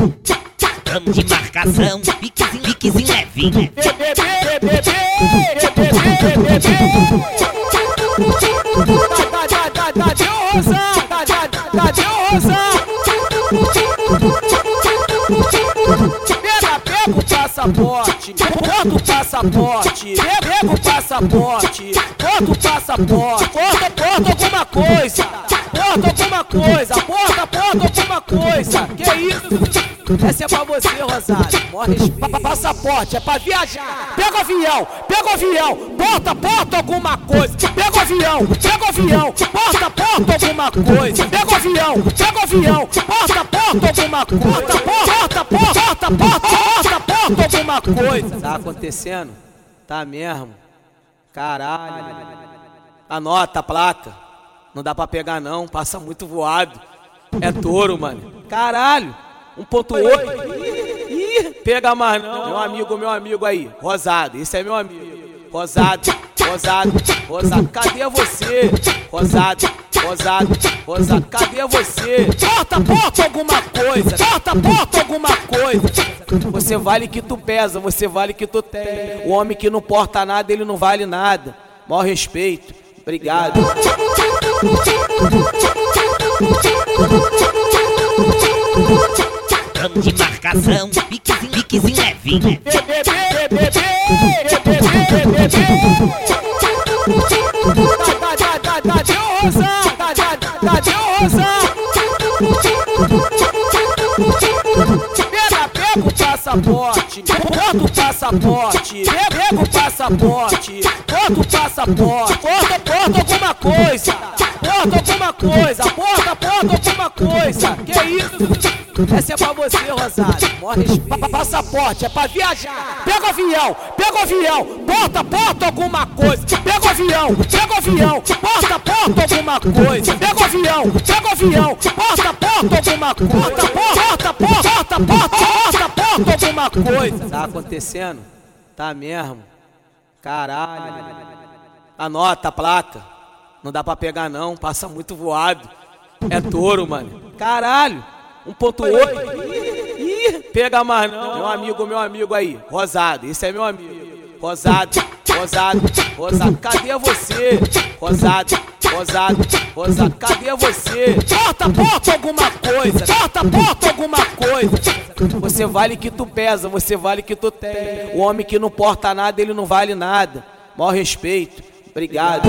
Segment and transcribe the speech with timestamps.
[0.00, 3.70] Tamo de marcação, piquezinho, piquezinho levinho.
[17.00, 24.64] Pega, o passaporte, bota o passaporte, pega o passaporte, bota o passaporte, bota, bota alguma
[24.64, 25.24] coisa,
[25.72, 28.88] bota alguma coisa, bota, bota alguma coisa.
[30.28, 31.70] Essa é pra você, Rosário.
[31.70, 34.14] Morre passaporte, é pra viajar.
[34.16, 37.56] Pega o avião, pega o avião, bota, bota alguma coisa.
[37.56, 41.26] Pega o avião, pega o avião, bota, bota alguma coisa.
[41.26, 44.44] Pega o avião, pega o avião, bota, bota alguma coisa.
[44.44, 46.98] Bota, bota, bota, bota, bota,
[47.30, 48.40] bota alguma coisa.
[48.40, 49.30] Tá acontecendo?
[49.86, 50.54] Tá mesmo?
[51.32, 52.50] Caralho.
[53.08, 54.14] Anota a placa.
[54.74, 56.80] Não dá pra pegar não, passa muito voado.
[57.40, 58.42] É touro, mano.
[58.48, 59.14] Caralho.
[59.60, 61.54] 1.8.
[61.62, 62.46] Pega mais não.
[62.46, 63.70] Meu amigo, meu amigo aí.
[63.80, 65.20] Rosado, esse é meu amigo.
[65.52, 66.92] Rosado, rosado,
[67.28, 67.68] rosado.
[67.68, 68.70] Cadê você?
[69.10, 69.70] Rosado,
[70.02, 70.48] rosado,
[70.86, 71.26] rosado.
[71.26, 72.28] Cadê você?
[72.56, 74.16] Bota, bota alguma coisa.
[74.16, 75.82] Bota, bota alguma coisa.
[76.52, 79.26] Você vale que tu pesa, você vale que tu tem.
[79.26, 81.56] O homem que não porta nada, ele não vale nada.
[81.88, 82.72] Maior respeito.
[83.02, 83.60] Obrigado.
[89.92, 92.60] Tamo de marcação, piquezinho, piquezinho levinho.
[106.50, 114.12] Passaporte, bota o passaporte, pega o passaporte, bota o passaporte, bota, bota alguma coisa,
[114.60, 117.76] bota alguma coisa, bota, bota alguma coisa.
[117.86, 118.79] Que isso?
[119.16, 120.60] Essa é pra você, Rosário.
[120.60, 123.02] Morre passaporte, é pra viajar.
[123.04, 126.44] Pega o avião, pega o avião, bota, bota alguma coisa.
[126.46, 130.14] Pega o avião, pega o avião, bota, bota alguma coisa.
[130.16, 133.34] Pega o avião, pega o avião, bota, bota alguma coisa.
[133.34, 137.28] Bota, bota, bota, bota, bota, bota alguma coisa.
[137.28, 138.20] Tá acontecendo?
[138.76, 139.42] Tá mesmo?
[140.22, 141.16] Caralho.
[141.96, 143.04] Anota a placa.
[143.62, 145.68] Não dá pra pegar não, passa muito voado.
[146.28, 147.32] É touro, mano.
[147.38, 148.04] Caralho.
[148.46, 150.52] 1.8.
[150.52, 151.36] Pega mais não.
[151.36, 152.60] Meu amigo, meu amigo aí.
[152.68, 154.10] Rosado, esse é meu amigo.
[154.40, 155.02] Rosado,
[155.36, 155.80] rosado,
[156.16, 156.56] rosado.
[156.56, 157.60] Cadê você?
[158.00, 158.58] Rosado,
[158.90, 160.14] rosado, rosado.
[160.16, 161.16] Cadê você?
[161.28, 163.04] Bota, bota alguma coisa.
[163.06, 164.78] Bota, bota alguma coisa.
[165.40, 168.12] Você vale que tu pesa, você vale que tu tem.
[168.14, 170.42] O homem que não porta nada, ele não vale nada.
[170.76, 171.62] Maior respeito.
[171.90, 172.48] Obrigado.